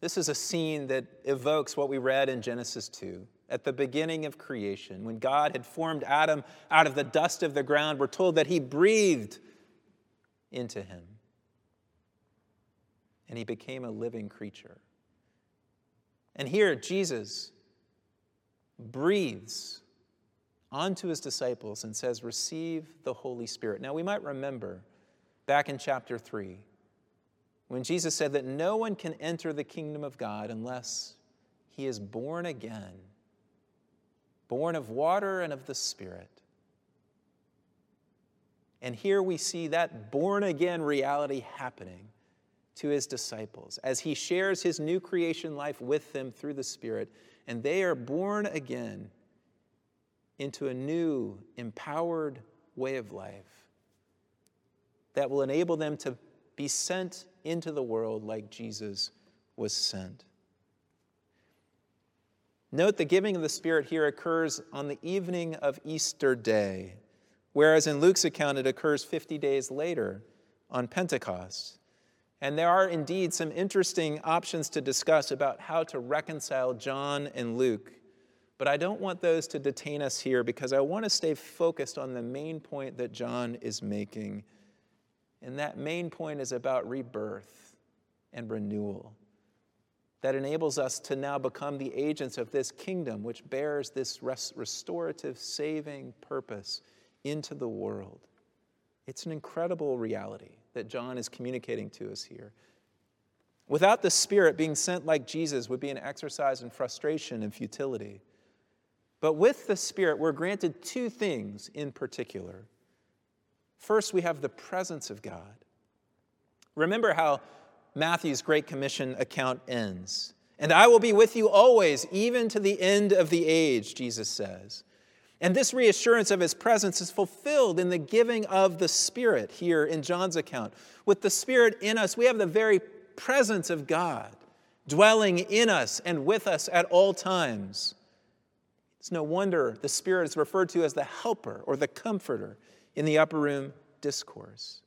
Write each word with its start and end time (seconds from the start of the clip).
This 0.00 0.16
is 0.16 0.28
a 0.28 0.34
scene 0.34 0.86
that 0.86 1.04
evokes 1.24 1.76
what 1.76 1.88
we 1.88 1.98
read 1.98 2.28
in 2.28 2.40
Genesis 2.40 2.88
2. 2.88 3.26
At 3.50 3.64
the 3.64 3.72
beginning 3.72 4.26
of 4.26 4.38
creation, 4.38 5.04
when 5.04 5.18
God 5.18 5.52
had 5.52 5.66
formed 5.66 6.04
Adam 6.04 6.42
out 6.70 6.86
of 6.86 6.94
the 6.94 7.04
dust 7.04 7.42
of 7.42 7.52
the 7.52 7.62
ground, 7.62 7.98
we're 7.98 8.06
told 8.06 8.36
that 8.36 8.46
he 8.46 8.60
breathed 8.60 9.38
into 10.50 10.82
him 10.82 11.02
and 13.28 13.36
he 13.36 13.44
became 13.44 13.84
a 13.84 13.90
living 13.90 14.28
creature. 14.28 14.78
And 16.36 16.48
here, 16.48 16.74
Jesus 16.74 17.52
breathes 18.78 19.82
onto 20.72 21.08
his 21.08 21.20
disciples 21.20 21.84
and 21.84 21.94
says, 21.94 22.24
Receive 22.24 22.86
the 23.04 23.12
Holy 23.12 23.46
Spirit. 23.46 23.80
Now, 23.80 23.92
we 23.92 24.02
might 24.02 24.22
remember 24.22 24.80
back 25.46 25.68
in 25.68 25.76
chapter 25.76 26.18
3 26.18 26.58
when 27.70 27.84
Jesus 27.84 28.16
said 28.16 28.32
that 28.32 28.44
no 28.44 28.76
one 28.76 28.96
can 28.96 29.14
enter 29.20 29.52
the 29.52 29.62
kingdom 29.62 30.02
of 30.02 30.18
God 30.18 30.50
unless 30.50 31.14
he 31.68 31.86
is 31.86 32.00
born 32.00 32.46
again, 32.46 32.94
born 34.48 34.74
of 34.74 34.90
water 34.90 35.42
and 35.42 35.52
of 35.52 35.66
the 35.66 35.74
Spirit. 35.76 36.28
And 38.82 38.96
here 38.96 39.22
we 39.22 39.36
see 39.36 39.68
that 39.68 40.10
born 40.10 40.42
again 40.42 40.82
reality 40.82 41.44
happening 41.54 42.08
to 42.74 42.88
his 42.88 43.06
disciples 43.06 43.78
as 43.84 44.00
he 44.00 44.14
shares 44.14 44.64
his 44.64 44.80
new 44.80 44.98
creation 44.98 45.54
life 45.54 45.80
with 45.80 46.12
them 46.12 46.32
through 46.32 46.54
the 46.54 46.64
Spirit, 46.64 47.08
and 47.46 47.62
they 47.62 47.84
are 47.84 47.94
born 47.94 48.46
again 48.46 49.08
into 50.40 50.66
a 50.66 50.74
new, 50.74 51.38
empowered 51.56 52.40
way 52.74 52.96
of 52.96 53.12
life 53.12 53.64
that 55.14 55.30
will 55.30 55.42
enable 55.42 55.76
them 55.76 55.96
to 55.98 56.18
be 56.56 56.66
sent 56.66 57.26
into 57.44 57.72
the 57.72 57.82
world 57.82 58.24
like 58.24 58.50
Jesus 58.50 59.10
was 59.56 59.72
sent. 59.72 60.24
Note 62.72 62.96
the 62.96 63.04
giving 63.04 63.34
of 63.34 63.42
the 63.42 63.48
Spirit 63.48 63.86
here 63.86 64.06
occurs 64.06 64.60
on 64.72 64.86
the 64.86 64.98
evening 65.02 65.56
of 65.56 65.80
Easter 65.84 66.36
Day, 66.36 66.94
whereas 67.52 67.86
in 67.86 68.00
Luke's 68.00 68.24
account 68.24 68.58
it 68.58 68.66
occurs 68.66 69.02
50 69.02 69.38
days 69.38 69.70
later 69.70 70.22
on 70.70 70.86
Pentecost. 70.86 71.78
And 72.40 72.56
there 72.56 72.68
are 72.68 72.88
indeed 72.88 73.34
some 73.34 73.52
interesting 73.52 74.20
options 74.24 74.68
to 74.70 74.80
discuss 74.80 75.30
about 75.30 75.60
how 75.60 75.82
to 75.84 75.98
reconcile 75.98 76.72
John 76.72 77.28
and 77.34 77.58
Luke. 77.58 77.92
But 78.56 78.68
I 78.68 78.76
don't 78.76 79.00
want 79.00 79.20
those 79.20 79.46
to 79.48 79.58
detain 79.58 80.00
us 80.00 80.20
here 80.20 80.44
because 80.44 80.72
I 80.72 80.80
want 80.80 81.04
to 81.04 81.10
stay 81.10 81.34
focused 81.34 81.98
on 81.98 82.14
the 82.14 82.22
main 82.22 82.60
point 82.60 82.96
that 82.98 83.12
John 83.12 83.56
is 83.60 83.82
making 83.82 84.44
and 85.42 85.58
that 85.58 85.78
main 85.78 86.10
point 86.10 86.40
is 86.40 86.52
about 86.52 86.88
rebirth 86.88 87.76
and 88.32 88.50
renewal 88.50 89.14
that 90.22 90.34
enables 90.34 90.78
us 90.78 90.98
to 91.00 91.16
now 91.16 91.38
become 91.38 91.78
the 91.78 91.92
agents 91.94 92.36
of 92.36 92.50
this 92.50 92.70
kingdom, 92.70 93.22
which 93.22 93.48
bears 93.48 93.90
this 93.90 94.22
restorative, 94.22 95.38
saving 95.38 96.12
purpose 96.20 96.82
into 97.24 97.54
the 97.54 97.68
world. 97.68 98.20
It's 99.06 99.24
an 99.24 99.32
incredible 99.32 99.96
reality 99.96 100.58
that 100.74 100.88
John 100.88 101.16
is 101.16 101.28
communicating 101.28 101.88
to 101.90 102.12
us 102.12 102.22
here. 102.22 102.52
Without 103.66 104.02
the 104.02 104.10
Spirit, 104.10 104.56
being 104.56 104.74
sent 104.74 105.06
like 105.06 105.26
Jesus 105.26 105.68
would 105.68 105.80
be 105.80 105.90
an 105.90 105.98
exercise 105.98 106.62
in 106.62 106.70
frustration 106.70 107.42
and 107.42 107.54
futility. 107.54 108.20
But 109.20 109.34
with 109.34 109.66
the 109.66 109.76
Spirit, 109.76 110.18
we're 110.18 110.32
granted 110.32 110.82
two 110.82 111.08
things 111.08 111.70
in 111.74 111.92
particular. 111.92 112.66
First, 113.80 114.14
we 114.14 114.20
have 114.20 114.40
the 114.40 114.48
presence 114.48 115.10
of 115.10 115.22
God. 115.22 115.56
Remember 116.76 117.12
how 117.12 117.40
Matthew's 117.94 118.42
Great 118.42 118.66
Commission 118.66 119.16
account 119.18 119.60
ends. 119.66 120.34
And 120.58 120.72
I 120.72 120.86
will 120.86 121.00
be 121.00 121.14
with 121.14 121.34
you 121.34 121.48
always, 121.48 122.06
even 122.12 122.48
to 122.50 122.60
the 122.60 122.80
end 122.80 123.12
of 123.12 123.30
the 123.30 123.46
age, 123.46 123.94
Jesus 123.94 124.28
says. 124.28 124.84
And 125.40 125.56
this 125.56 125.72
reassurance 125.72 126.30
of 126.30 126.40
his 126.40 126.52
presence 126.52 127.00
is 127.00 127.10
fulfilled 127.10 127.80
in 127.80 127.88
the 127.88 127.98
giving 127.98 128.44
of 128.46 128.78
the 128.78 128.88
Spirit 128.88 129.50
here 129.50 129.84
in 129.84 130.02
John's 130.02 130.36
account. 130.36 130.74
With 131.06 131.22
the 131.22 131.30
Spirit 131.30 131.78
in 131.80 131.96
us, 131.96 132.16
we 132.16 132.26
have 132.26 132.36
the 132.36 132.46
very 132.46 132.78
presence 133.16 133.70
of 133.70 133.86
God 133.86 134.36
dwelling 134.86 135.38
in 135.38 135.70
us 135.70 136.00
and 136.04 136.26
with 136.26 136.46
us 136.46 136.68
at 136.70 136.84
all 136.86 137.14
times. 137.14 137.94
It's 138.98 139.10
no 139.10 139.22
wonder 139.22 139.78
the 139.80 139.88
Spirit 139.88 140.24
is 140.28 140.36
referred 140.36 140.68
to 140.70 140.84
as 140.84 140.92
the 140.92 141.04
helper 141.04 141.62
or 141.66 141.74
the 141.76 141.88
comforter 141.88 142.58
in 143.00 143.06
the 143.06 143.16
upper 143.16 143.40
room 143.40 143.72
discourse. 144.02 144.82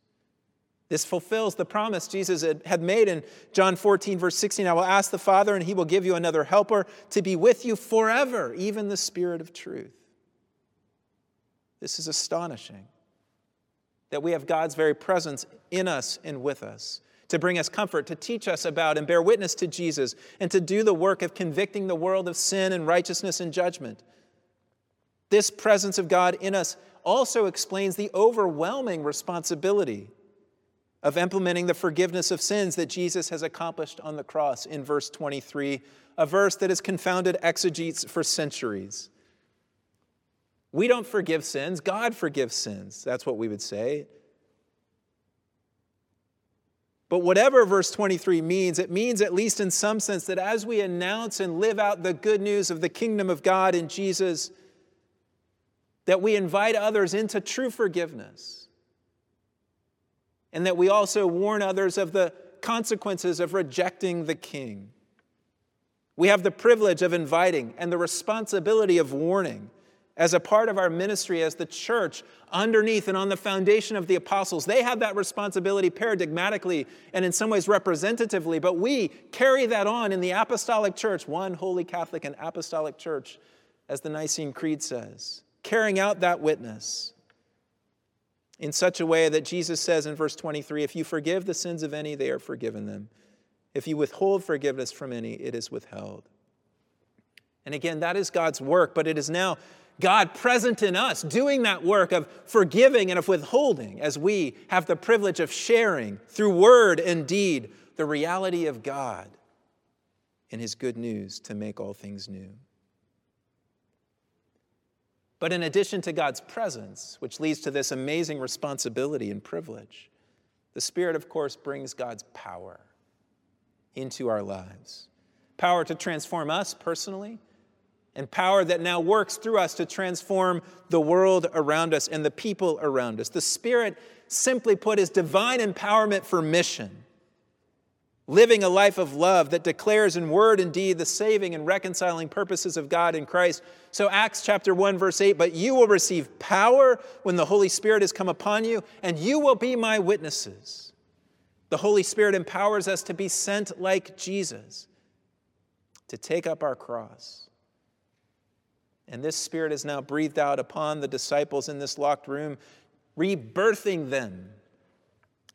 This 0.88 1.04
fulfills 1.04 1.56
the 1.56 1.66
promise 1.66 2.08
Jesus 2.08 2.44
had 2.64 2.84
made 2.84 3.08
in 3.08 3.24
John 3.54 3.76
14, 3.76 4.20
verse 4.20 4.36
16. 4.36 4.68
I 4.68 4.74
will 4.74 4.84
ask 4.84 5.10
the 5.10 5.18
Father, 5.18 5.56
and 5.56 5.64
he 5.64 5.74
will 5.74 5.84
give 5.84 6.06
you 6.06 6.14
another 6.14 6.44
helper 6.44 6.86
to 7.10 7.24
be 7.24 7.36
with 7.36 7.66
you 7.66 7.76
forever, 7.76 8.54
even 8.54 8.88
the 8.88 8.98
Spirit 8.98 9.42
of 9.42 9.52
truth. 9.52 9.96
This 11.80 11.98
is 11.98 12.08
astonishing 12.08 12.86
that 14.12 14.22
we 14.22 14.34
have 14.34 14.46
God's 14.46 14.76
very 14.76 14.94
presence 14.94 15.48
in 15.72 15.88
us 15.88 16.20
and 16.24 16.44
with 16.44 16.62
us 16.62 17.02
to 17.30 17.40
bring 17.40 17.58
us 17.58 17.68
comfort, 17.68 18.06
to 18.06 18.16
teach 18.16 18.48
us 18.48 18.64
about 18.64 18.96
and 18.96 19.08
bear 19.08 19.24
witness 19.24 19.56
to 19.56 19.66
Jesus, 19.66 20.14
and 20.40 20.52
to 20.52 20.62
do 20.62 20.84
the 20.84 20.94
work 20.94 21.24
of 21.24 21.34
convicting 21.34 21.88
the 21.88 21.96
world 21.96 22.30
of 22.30 22.38
sin 22.38 22.74
and 22.74 22.86
righteousness 22.86 23.40
and 23.40 23.52
judgment. 23.52 24.04
This 25.34 25.50
presence 25.50 25.98
of 25.98 26.10
God 26.10 26.38
in 26.42 26.54
us 26.54 26.78
also 27.04 27.48
explains 27.48 27.96
the 27.96 28.12
overwhelming 28.14 29.02
responsibility 29.02 30.12
of 31.02 31.18
implementing 31.18 31.66
the 31.66 31.74
forgiveness 31.74 32.30
of 32.30 32.40
sins 32.40 32.76
that 32.76 32.86
Jesus 32.86 33.30
has 33.30 33.42
accomplished 33.42 34.00
on 34.02 34.16
the 34.16 34.24
cross 34.24 34.68
in 34.68 34.84
verse 34.84 35.10
23, 35.10 35.82
a 36.20 36.26
verse 36.28 36.56
that 36.58 36.70
has 36.70 36.82
confounded 36.82 37.36
exegetes 37.42 38.06
for 38.08 38.22
centuries. 38.22 39.10
We 40.72 40.88
don't 40.88 41.08
forgive 41.08 41.44
sins, 41.44 41.80
God 41.80 42.16
forgives 42.16 42.54
sins. 42.54 43.04
That's 43.04 43.26
what 43.26 43.36
we 43.36 43.48
would 43.48 43.64
say. 43.64 44.06
But 47.10 47.24
whatever 47.24 47.66
verse 47.66 47.90
23 47.90 48.44
means, 48.44 48.78
it 48.78 48.92
means, 48.92 49.20
at 49.20 49.34
least 49.34 49.60
in 49.60 49.72
some 49.72 50.00
sense, 50.00 50.28
that 50.28 50.38
as 50.38 50.64
we 50.64 50.82
announce 50.82 51.40
and 51.40 51.60
live 51.60 51.80
out 51.80 52.04
the 52.04 52.14
good 52.14 52.40
news 52.40 52.70
of 52.70 52.82
the 52.82 52.90
kingdom 52.90 53.32
of 53.32 53.42
God 53.42 53.74
in 53.74 53.88
Jesus, 53.88 54.52
that 56.06 56.22
we 56.22 56.36
invite 56.36 56.76
others 56.76 57.14
into 57.14 57.40
true 57.40 57.70
forgiveness, 57.70 58.68
and 60.52 60.66
that 60.66 60.78
we 60.78 60.90
also 60.90 61.26
warn 61.26 61.62
others 61.62 61.98
of 61.98 62.12
the 62.12 62.34
consequences 62.62 63.40
of 63.40 63.54
rejecting 63.54 64.26
the 64.26 64.36
king. 64.36 64.90
We 66.16 66.28
have 66.28 66.44
the 66.44 66.52
privilege 66.52 67.02
of 67.02 67.14
inviting 67.14 67.74
and 67.78 67.92
the 67.92 67.98
responsibility 67.98 68.98
of 68.98 69.14
warning 69.14 69.70
as 70.16 70.34
a 70.34 70.40
part 70.40 70.70
of 70.70 70.78
our 70.78 70.90
ministry 70.90 71.42
as 71.42 71.56
the 71.56 71.66
church 71.66 72.24
underneath 72.52 73.08
and 73.08 73.18
on 73.18 73.30
the 73.30 73.38
foundation 73.38 73.96
of 73.96 74.06
the 74.08 74.16
apostles. 74.16 74.66
They 74.66 74.84
have 74.84 75.00
that 75.00 75.16
responsibility 75.16 75.90
paradigmatically 75.90 76.86
and 77.14 77.26
in 77.26 77.32
some 77.32 77.50
ways 77.50 77.68
representatively, 77.68 78.60
but 78.60 78.78
we 78.78 79.08
carry 79.32 79.66
that 79.68 79.88
on 79.88 80.12
in 80.12 80.22
the 80.22 80.32
apostolic 80.32 80.96
church, 80.96 81.28
one 81.28 81.56
holy 81.56 81.84
Catholic 81.84 82.26
and 82.26 82.36
apostolic 82.40 82.98
church, 82.98 83.40
as 83.90 84.02
the 84.02 84.10
Nicene 84.10 84.54
Creed 84.54 84.84
says 84.84 85.43
carrying 85.64 86.00
out 86.00 86.20
that 86.20 86.40
witness 86.40 87.14
in 88.60 88.72
such 88.72 89.00
a 89.00 89.06
way 89.06 89.30
that 89.30 89.46
Jesus 89.46 89.82
says 89.82 90.06
in 90.06 90.16
verse 90.16 90.36
23 90.36 90.84
if 90.84 90.96
you 90.96 91.04
forgive 91.04 91.46
the 91.46 91.54
sins 91.54 91.84
of 91.84 91.94
any, 91.94 92.16
they 92.16 92.30
are 92.30 92.40
forgiven 92.40 92.86
them. 92.86 93.10
If 93.74 93.88
you 93.88 93.98
withhold 93.98 94.44
forgiveness 94.44 94.92
from 94.92 95.12
any, 95.12 95.34
it 95.34 95.56
is 95.56 95.72
withheld. 95.72 96.30
And 97.66 97.74
again, 97.74 98.02
that 98.02 98.16
is 98.16 98.30
God's 98.30 98.62
work, 98.62 98.94
but 98.94 99.08
it 99.08 99.18
is 99.18 99.30
now 99.30 99.58
God 100.00 100.34
present 100.34 100.84
in 100.84 100.96
us, 100.96 101.22
doing 101.22 101.64
that 101.64 101.84
work 101.84 102.12
of 102.12 102.28
forgiving 102.46 103.10
and 103.10 103.20
of 103.20 103.28
withholding 103.28 104.02
as 104.02 104.18
we 104.18 104.56
have 104.68 104.86
the 104.86 104.96
privilege 104.96 105.40
of 105.40 105.52
sharing 105.52 106.18
through 106.28 106.56
word 106.56 107.00
and 107.00 107.28
deed 107.28 107.72
the 107.96 108.06
reality 108.06 108.66
of 108.66 108.84
God 108.84 109.30
and 110.52 110.60
His 110.60 110.76
good 110.76 110.98
news 110.98 111.40
to 111.42 111.56
make 111.56 111.80
all 111.80 111.94
things 111.94 112.28
new. 112.28 112.50
But 115.44 115.52
in 115.52 115.64
addition 115.64 116.00
to 116.04 116.14
God's 116.14 116.40
presence, 116.40 117.18
which 117.20 117.42
leads 117.42 117.60
to 117.64 117.70
this 117.70 117.92
amazing 117.92 118.40
responsibility 118.40 119.30
and 119.30 119.44
privilege, 119.44 120.10
the 120.74 120.80
Spirit, 120.80 121.18
of 121.18 121.28
course, 121.28 121.58
brings 121.58 121.94
God's 121.94 122.24
power 122.34 122.80
into 123.94 124.30
our 124.30 124.42
lives 124.42 125.10
power 125.58 125.84
to 125.84 125.96
transform 125.96 126.50
us 126.50 126.74
personally, 126.74 127.40
and 128.16 128.32
power 128.32 128.64
that 128.64 128.80
now 128.80 129.02
works 129.02 129.36
through 129.36 129.58
us 129.58 129.74
to 129.74 129.86
transform 129.86 130.62
the 130.90 131.02
world 131.02 131.48
around 131.54 131.94
us 131.94 132.08
and 132.08 132.24
the 132.24 132.32
people 132.32 132.80
around 132.82 133.20
us. 133.20 133.28
The 133.28 133.42
Spirit, 133.42 133.98
simply 134.30 134.78
put, 134.78 134.98
is 134.98 135.10
divine 135.10 135.60
empowerment 135.60 136.24
for 136.24 136.42
mission 136.42 137.03
living 138.28 138.64
a 138.64 138.70
life 138.70 138.98
of 138.98 139.14
love 139.14 139.50
that 139.50 139.64
declares 139.64 140.16
in 140.16 140.30
word 140.30 140.60
and 140.60 140.72
deed 140.72 140.98
the 140.98 141.06
saving 141.06 141.54
and 141.54 141.66
reconciling 141.66 142.30
purposes 142.30 142.78
of 142.78 142.88
God 142.88 143.16
in 143.16 143.26
Christ. 143.26 143.62
So, 143.92 144.10
Acts 144.10 144.44
chapter 144.44 144.74
1, 144.74 144.98
verse 144.98 145.20
8, 145.20 145.38
but 145.38 145.54
you 145.54 145.76
will 145.76 145.88
receive 145.88 146.40
power 146.40 147.00
when 147.24 147.36
the 147.36 147.46
Holy 147.46 147.70
Spirit 147.70 148.02
has 148.02 148.14
come 148.14 148.30
upon 148.30 148.64
you, 148.64 148.82
and 149.02 149.20
you 149.20 149.40
will 149.40 149.56
be 149.56 149.76
my 149.76 150.00
witnesses. 150.00 150.94
The 151.70 151.78
Holy 151.78 152.04
Spirit 152.04 152.36
empowers 152.36 152.88
us 152.88 153.04
to 153.04 153.14
be 153.14 153.28
sent 153.28 153.82
like 153.82 154.16
Jesus, 154.16 154.88
to 156.08 156.18
take 156.18 156.48
up 156.48 156.64
our 156.64 156.76
cross. 156.76 157.50
And 159.10 159.22
this 159.22 159.36
Spirit 159.36 159.74
is 159.74 159.84
now 159.84 160.00
breathed 160.00 160.40
out 160.40 160.60
upon 160.60 161.02
the 161.02 161.08
disciples 161.08 161.68
in 161.68 161.78
this 161.78 161.98
locked 161.98 162.30
room, 162.30 162.58
rebirthing 163.18 164.10
them 164.10 164.50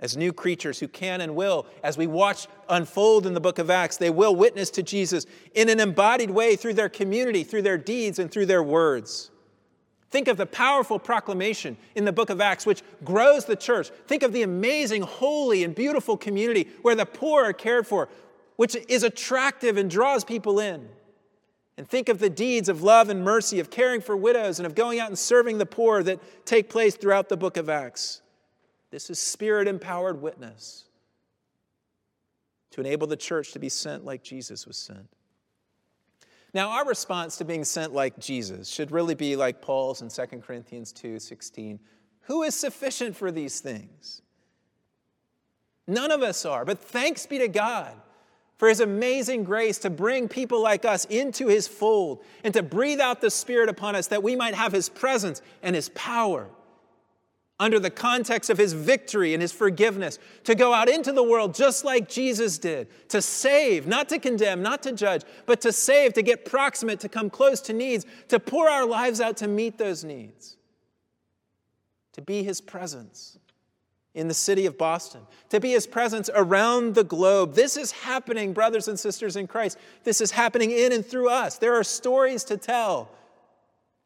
as 0.00 0.16
new 0.16 0.32
creatures 0.32 0.78
who 0.78 0.86
can 0.86 1.20
and 1.20 1.34
will, 1.34 1.66
as 1.82 1.98
we 1.98 2.06
watch 2.06 2.46
unfold 2.68 3.26
in 3.26 3.34
the 3.34 3.40
book 3.40 3.58
of 3.58 3.68
Acts, 3.68 3.96
they 3.96 4.10
will 4.10 4.34
witness 4.34 4.70
to 4.70 4.82
Jesus 4.82 5.26
in 5.54 5.68
an 5.68 5.80
embodied 5.80 6.30
way 6.30 6.54
through 6.54 6.74
their 6.74 6.88
community, 6.88 7.42
through 7.42 7.62
their 7.62 7.78
deeds, 7.78 8.18
and 8.18 8.30
through 8.30 8.46
their 8.46 8.62
words. 8.62 9.30
Think 10.10 10.28
of 10.28 10.36
the 10.36 10.46
powerful 10.46 10.98
proclamation 10.98 11.76
in 11.94 12.04
the 12.04 12.12
book 12.12 12.30
of 12.30 12.40
Acts, 12.40 12.64
which 12.64 12.82
grows 13.04 13.44
the 13.44 13.56
church. 13.56 13.90
Think 14.06 14.22
of 14.22 14.32
the 14.32 14.42
amazing, 14.42 15.02
holy, 15.02 15.64
and 15.64 15.74
beautiful 15.74 16.16
community 16.16 16.68
where 16.82 16.94
the 16.94 17.04
poor 17.04 17.44
are 17.44 17.52
cared 17.52 17.86
for, 17.86 18.08
which 18.56 18.76
is 18.88 19.02
attractive 19.02 19.76
and 19.76 19.90
draws 19.90 20.24
people 20.24 20.60
in. 20.60 20.88
And 21.76 21.88
think 21.88 22.08
of 22.08 22.20
the 22.20 22.30
deeds 22.30 22.68
of 22.68 22.82
love 22.82 23.08
and 23.08 23.22
mercy, 23.22 23.60
of 23.60 23.70
caring 23.70 24.00
for 24.00 24.16
widows, 24.16 24.58
and 24.58 24.66
of 24.66 24.74
going 24.74 24.98
out 24.98 25.08
and 25.08 25.18
serving 25.18 25.58
the 25.58 25.66
poor 25.66 26.02
that 26.02 26.46
take 26.46 26.70
place 26.70 26.96
throughout 26.96 27.28
the 27.28 27.36
book 27.36 27.56
of 27.56 27.68
Acts. 27.68 28.22
This 28.90 29.10
is 29.10 29.18
spirit 29.18 29.68
empowered 29.68 30.20
witness 30.20 30.84
to 32.70 32.80
enable 32.80 33.06
the 33.06 33.16
church 33.16 33.52
to 33.52 33.58
be 33.58 33.68
sent 33.68 34.04
like 34.04 34.22
Jesus 34.22 34.66
was 34.66 34.76
sent. 34.76 35.08
Now, 36.54 36.70
our 36.70 36.86
response 36.86 37.36
to 37.36 37.44
being 37.44 37.64
sent 37.64 37.92
like 37.92 38.18
Jesus 38.18 38.68
should 38.68 38.90
really 38.90 39.14
be 39.14 39.36
like 39.36 39.60
Paul's 39.60 40.00
in 40.00 40.08
2 40.08 40.38
Corinthians 40.38 40.92
2 40.92 41.18
16. 41.18 41.78
Who 42.22 42.42
is 42.42 42.54
sufficient 42.54 43.16
for 43.16 43.30
these 43.30 43.60
things? 43.60 44.22
None 45.86 46.10
of 46.10 46.22
us 46.22 46.44
are, 46.44 46.64
but 46.64 46.78
thanks 46.78 47.26
be 47.26 47.38
to 47.38 47.48
God 47.48 47.94
for 48.58 48.68
his 48.68 48.80
amazing 48.80 49.44
grace 49.44 49.78
to 49.78 49.90
bring 49.90 50.28
people 50.28 50.60
like 50.60 50.84
us 50.84 51.04
into 51.06 51.46
his 51.46 51.68
fold 51.68 52.22
and 52.44 52.52
to 52.54 52.62
breathe 52.62 53.00
out 53.00 53.20
the 53.20 53.30
Spirit 53.30 53.68
upon 53.68 53.94
us 53.94 54.08
that 54.08 54.22
we 54.22 54.36
might 54.36 54.54
have 54.54 54.72
his 54.72 54.88
presence 54.88 55.40
and 55.62 55.74
his 55.74 55.88
power 55.90 56.48
under 57.60 57.80
the 57.80 57.90
context 57.90 58.50
of 58.50 58.58
his 58.58 58.72
victory 58.72 59.34
and 59.34 59.42
his 59.42 59.52
forgiveness, 59.52 60.18
to 60.44 60.54
go 60.54 60.72
out 60.72 60.88
into 60.88 61.12
the 61.12 61.22
world 61.22 61.54
just 61.54 61.84
like 61.84 62.08
Jesus 62.08 62.56
did, 62.58 62.86
to 63.08 63.20
save, 63.20 63.86
not 63.86 64.08
to 64.08 64.18
condemn, 64.18 64.62
not 64.62 64.82
to 64.84 64.92
judge, 64.92 65.22
but 65.44 65.60
to 65.62 65.72
save, 65.72 66.12
to 66.14 66.22
get 66.22 66.44
proximate, 66.44 67.00
to 67.00 67.08
come 67.08 67.28
close 67.28 67.60
to 67.62 67.72
needs, 67.72 68.06
to 68.28 68.38
pour 68.38 68.68
our 68.68 68.86
lives 68.86 69.20
out 69.20 69.36
to 69.38 69.48
meet 69.48 69.76
those 69.76 70.04
needs, 70.04 70.56
to 72.12 72.22
be 72.22 72.44
his 72.44 72.60
presence 72.60 73.38
in 74.14 74.28
the 74.28 74.34
city 74.34 74.66
of 74.66 74.78
Boston, 74.78 75.20
to 75.48 75.60
be 75.60 75.70
his 75.70 75.86
presence 75.86 76.30
around 76.34 76.94
the 76.94 77.04
globe. 77.04 77.54
This 77.54 77.76
is 77.76 77.92
happening, 77.92 78.52
brothers 78.52 78.88
and 78.88 78.98
sisters 78.98 79.36
in 79.36 79.46
Christ. 79.46 79.78
This 80.04 80.20
is 80.20 80.30
happening 80.30 80.70
in 80.70 80.92
and 80.92 81.04
through 81.04 81.28
us. 81.28 81.58
There 81.58 81.74
are 81.74 81.84
stories 81.84 82.44
to 82.44 82.56
tell 82.56 83.10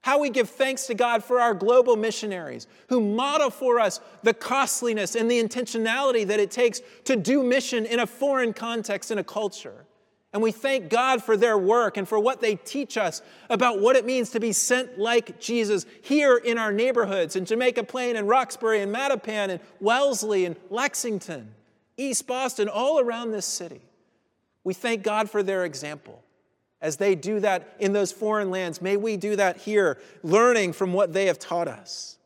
how 0.02 0.18
we 0.18 0.30
give 0.30 0.50
thanks 0.50 0.86
to 0.88 0.94
God 0.94 1.24
for 1.24 1.40
our 1.40 1.54
global 1.54 1.96
missionaries 1.96 2.66
who 2.88 3.00
model 3.00 3.50
for 3.50 3.80
us 3.80 4.00
the 4.22 4.34
costliness 4.34 5.14
and 5.14 5.30
the 5.30 5.42
intentionality 5.42 6.26
that 6.26 6.40
it 6.40 6.50
takes 6.50 6.80
to 7.04 7.16
do 7.16 7.42
mission 7.42 7.86
in 7.86 8.00
a 8.00 8.06
foreign 8.06 8.52
context, 8.52 9.10
in 9.10 9.18
a 9.18 9.24
culture. 9.24 9.86
And 10.32 10.42
we 10.42 10.50
thank 10.50 10.88
God 10.88 11.22
for 11.22 11.36
their 11.36 11.58
work 11.58 11.96
and 11.96 12.08
for 12.08 12.18
what 12.18 12.40
they 12.40 12.56
teach 12.56 12.96
us 12.96 13.22
about 13.50 13.80
what 13.80 13.96
it 13.96 14.06
means 14.06 14.30
to 14.30 14.40
be 14.40 14.52
sent 14.52 14.98
like 14.98 15.38
Jesus 15.38 15.84
here 16.02 16.36
in 16.36 16.58
our 16.58 16.72
neighborhoods 16.72 17.36
in 17.36 17.44
Jamaica 17.44 17.84
Plain 17.84 18.16
and 18.16 18.26
Roxbury 18.28 18.80
and 18.80 18.94
Mattapan 18.94 19.50
and 19.50 19.60
Wellesley 19.78 20.46
and 20.46 20.56
Lexington, 20.70 21.54
East 21.96 22.26
Boston, 22.26 22.68
all 22.68 22.98
around 22.98 23.30
this 23.30 23.46
city. 23.46 23.82
We 24.64 24.74
thank 24.74 25.02
God 25.02 25.30
for 25.30 25.42
their 25.42 25.64
example 25.64 26.21
as 26.82 26.96
they 26.96 27.14
do 27.14 27.40
that 27.40 27.74
in 27.78 27.92
those 27.92 28.12
foreign 28.12 28.50
lands. 28.50 28.82
May 28.82 28.98
we 28.98 29.16
do 29.16 29.36
that 29.36 29.56
here, 29.56 29.98
learning 30.22 30.74
from 30.74 30.92
what 30.92 31.14
they 31.14 31.26
have 31.26 31.38
taught 31.38 31.68
us. 31.68 32.18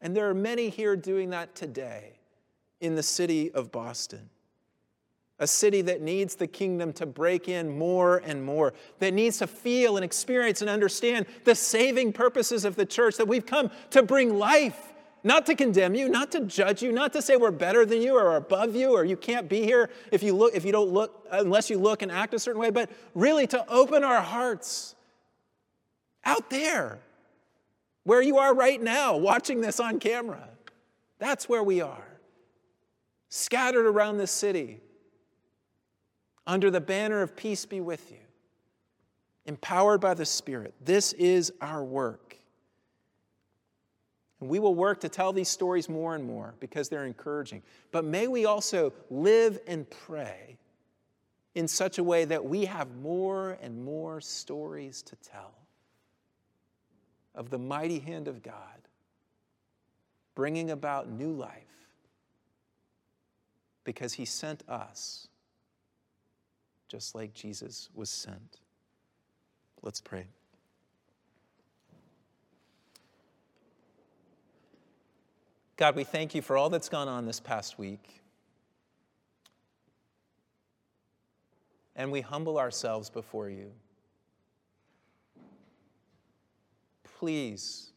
And 0.00 0.16
there 0.16 0.30
are 0.30 0.34
many 0.34 0.70
here 0.70 0.96
doing 0.96 1.30
that 1.30 1.54
today 1.54 2.12
in 2.80 2.94
the 2.94 3.02
city 3.02 3.50
of 3.50 3.72
Boston. 3.72 4.30
A 5.38 5.46
city 5.46 5.82
that 5.82 6.00
needs 6.00 6.36
the 6.36 6.46
kingdom 6.46 6.94
to 6.94 7.04
break 7.04 7.48
in 7.48 7.76
more 7.76 8.22
and 8.24 8.42
more, 8.42 8.72
that 9.00 9.12
needs 9.12 9.38
to 9.38 9.46
feel 9.46 9.96
and 9.96 10.04
experience 10.04 10.62
and 10.62 10.70
understand 10.70 11.26
the 11.44 11.54
saving 11.54 12.12
purposes 12.12 12.64
of 12.64 12.76
the 12.76 12.86
church, 12.86 13.16
that 13.16 13.28
we've 13.28 13.44
come 13.44 13.70
to 13.90 14.02
bring 14.02 14.38
life 14.38 14.94
not 15.24 15.46
to 15.46 15.54
condemn 15.54 15.94
you, 15.94 16.08
not 16.08 16.30
to 16.32 16.40
judge 16.40 16.82
you, 16.82 16.92
not 16.92 17.12
to 17.14 17.22
say 17.22 17.36
we're 17.36 17.50
better 17.50 17.84
than 17.84 18.00
you 18.00 18.16
or 18.16 18.36
above 18.36 18.76
you 18.76 18.92
or 18.92 19.04
you 19.04 19.16
can't 19.16 19.48
be 19.48 19.62
here 19.62 19.90
if 20.12 20.22
you 20.22 20.34
look 20.34 20.54
if 20.54 20.64
you 20.64 20.72
don't 20.72 20.90
look 20.90 21.26
unless 21.30 21.68
you 21.68 21.78
look 21.78 22.02
and 22.02 22.12
act 22.12 22.34
a 22.34 22.38
certain 22.38 22.60
way, 22.60 22.70
but 22.70 22.90
really 23.14 23.46
to 23.48 23.68
open 23.68 24.04
our 24.04 24.20
hearts 24.20 24.94
out 26.24 26.50
there 26.50 26.98
where 28.04 28.22
you 28.22 28.38
are 28.38 28.54
right 28.54 28.80
now 28.80 29.16
watching 29.16 29.60
this 29.60 29.80
on 29.80 29.98
camera. 29.98 30.48
That's 31.18 31.48
where 31.48 31.62
we 31.62 31.80
are. 31.80 32.06
Scattered 33.28 33.86
around 33.86 34.18
the 34.18 34.26
city 34.26 34.80
under 36.46 36.70
the 36.70 36.80
banner 36.80 37.22
of 37.22 37.36
peace 37.36 37.66
be 37.66 37.80
with 37.80 38.10
you. 38.10 38.18
Empowered 39.46 40.00
by 40.00 40.14
the 40.14 40.26
Spirit. 40.26 40.74
This 40.80 41.12
is 41.14 41.52
our 41.60 41.82
work. 41.82 42.25
And 44.40 44.50
we 44.50 44.58
will 44.58 44.74
work 44.74 45.00
to 45.00 45.08
tell 45.08 45.32
these 45.32 45.48
stories 45.48 45.88
more 45.88 46.14
and 46.14 46.24
more 46.24 46.54
because 46.60 46.88
they're 46.88 47.06
encouraging. 47.06 47.62
But 47.90 48.04
may 48.04 48.26
we 48.28 48.44
also 48.44 48.92
live 49.08 49.58
and 49.66 49.88
pray 49.88 50.58
in 51.54 51.66
such 51.66 51.98
a 51.98 52.04
way 52.04 52.26
that 52.26 52.44
we 52.44 52.66
have 52.66 52.94
more 52.96 53.56
and 53.62 53.82
more 53.82 54.20
stories 54.20 55.02
to 55.02 55.16
tell 55.16 55.54
of 57.34 57.48
the 57.50 57.58
mighty 57.58 57.98
hand 57.98 58.28
of 58.28 58.42
God 58.42 58.54
bringing 60.34 60.70
about 60.70 61.08
new 61.08 61.32
life 61.32 61.62
because 63.84 64.12
he 64.12 64.24
sent 64.24 64.62
us 64.68 65.28
just 66.88 67.14
like 67.14 67.32
Jesus 67.32 67.88
was 67.94 68.10
sent. 68.10 68.60
Let's 69.82 70.00
pray. 70.00 70.26
God, 75.76 75.94
we 75.94 76.04
thank 76.04 76.34
you 76.34 76.40
for 76.40 76.56
all 76.56 76.70
that's 76.70 76.88
gone 76.88 77.06
on 77.06 77.26
this 77.26 77.38
past 77.38 77.78
week. 77.78 78.22
And 81.94 82.10
we 82.10 82.22
humble 82.22 82.58
ourselves 82.58 83.10
before 83.10 83.50
you. 83.50 83.72
Please, 87.18 87.90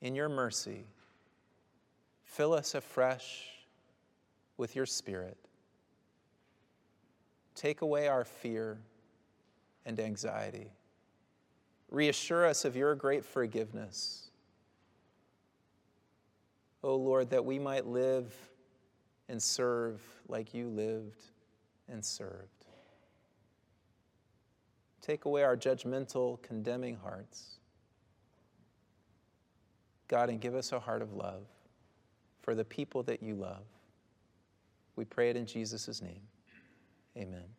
in 0.00 0.14
your 0.14 0.28
mercy, 0.28 0.84
fill 2.24 2.52
us 2.52 2.74
afresh 2.74 3.44
with 4.56 4.76
your 4.76 4.86
Spirit. 4.86 5.36
Take 7.56 7.80
away 7.80 8.06
our 8.06 8.24
fear 8.24 8.78
and 9.84 9.98
anxiety. 9.98 10.70
Reassure 11.90 12.46
us 12.46 12.64
of 12.64 12.76
your 12.76 12.94
great 12.94 13.24
forgiveness 13.24 14.25
O 16.86 16.90
oh 16.90 16.96
Lord, 16.98 17.30
that 17.30 17.44
we 17.44 17.58
might 17.58 17.84
live 17.84 18.32
and 19.28 19.42
serve 19.42 20.00
like 20.28 20.54
you 20.54 20.68
lived 20.68 21.20
and 21.88 22.04
served. 22.04 22.64
Take 25.00 25.24
away 25.24 25.42
our 25.42 25.56
judgmental, 25.56 26.40
condemning 26.42 26.94
hearts. 26.94 27.58
God, 30.06 30.30
and 30.30 30.40
give 30.40 30.54
us 30.54 30.70
a 30.70 30.78
heart 30.78 31.02
of 31.02 31.12
love 31.12 31.48
for 32.40 32.54
the 32.54 32.64
people 32.64 33.02
that 33.02 33.20
you 33.20 33.34
love. 33.34 33.66
We 34.94 35.04
pray 35.04 35.28
it 35.28 35.36
in 35.36 35.44
Jesus' 35.44 36.00
name. 36.00 36.22
Amen. 37.16 37.55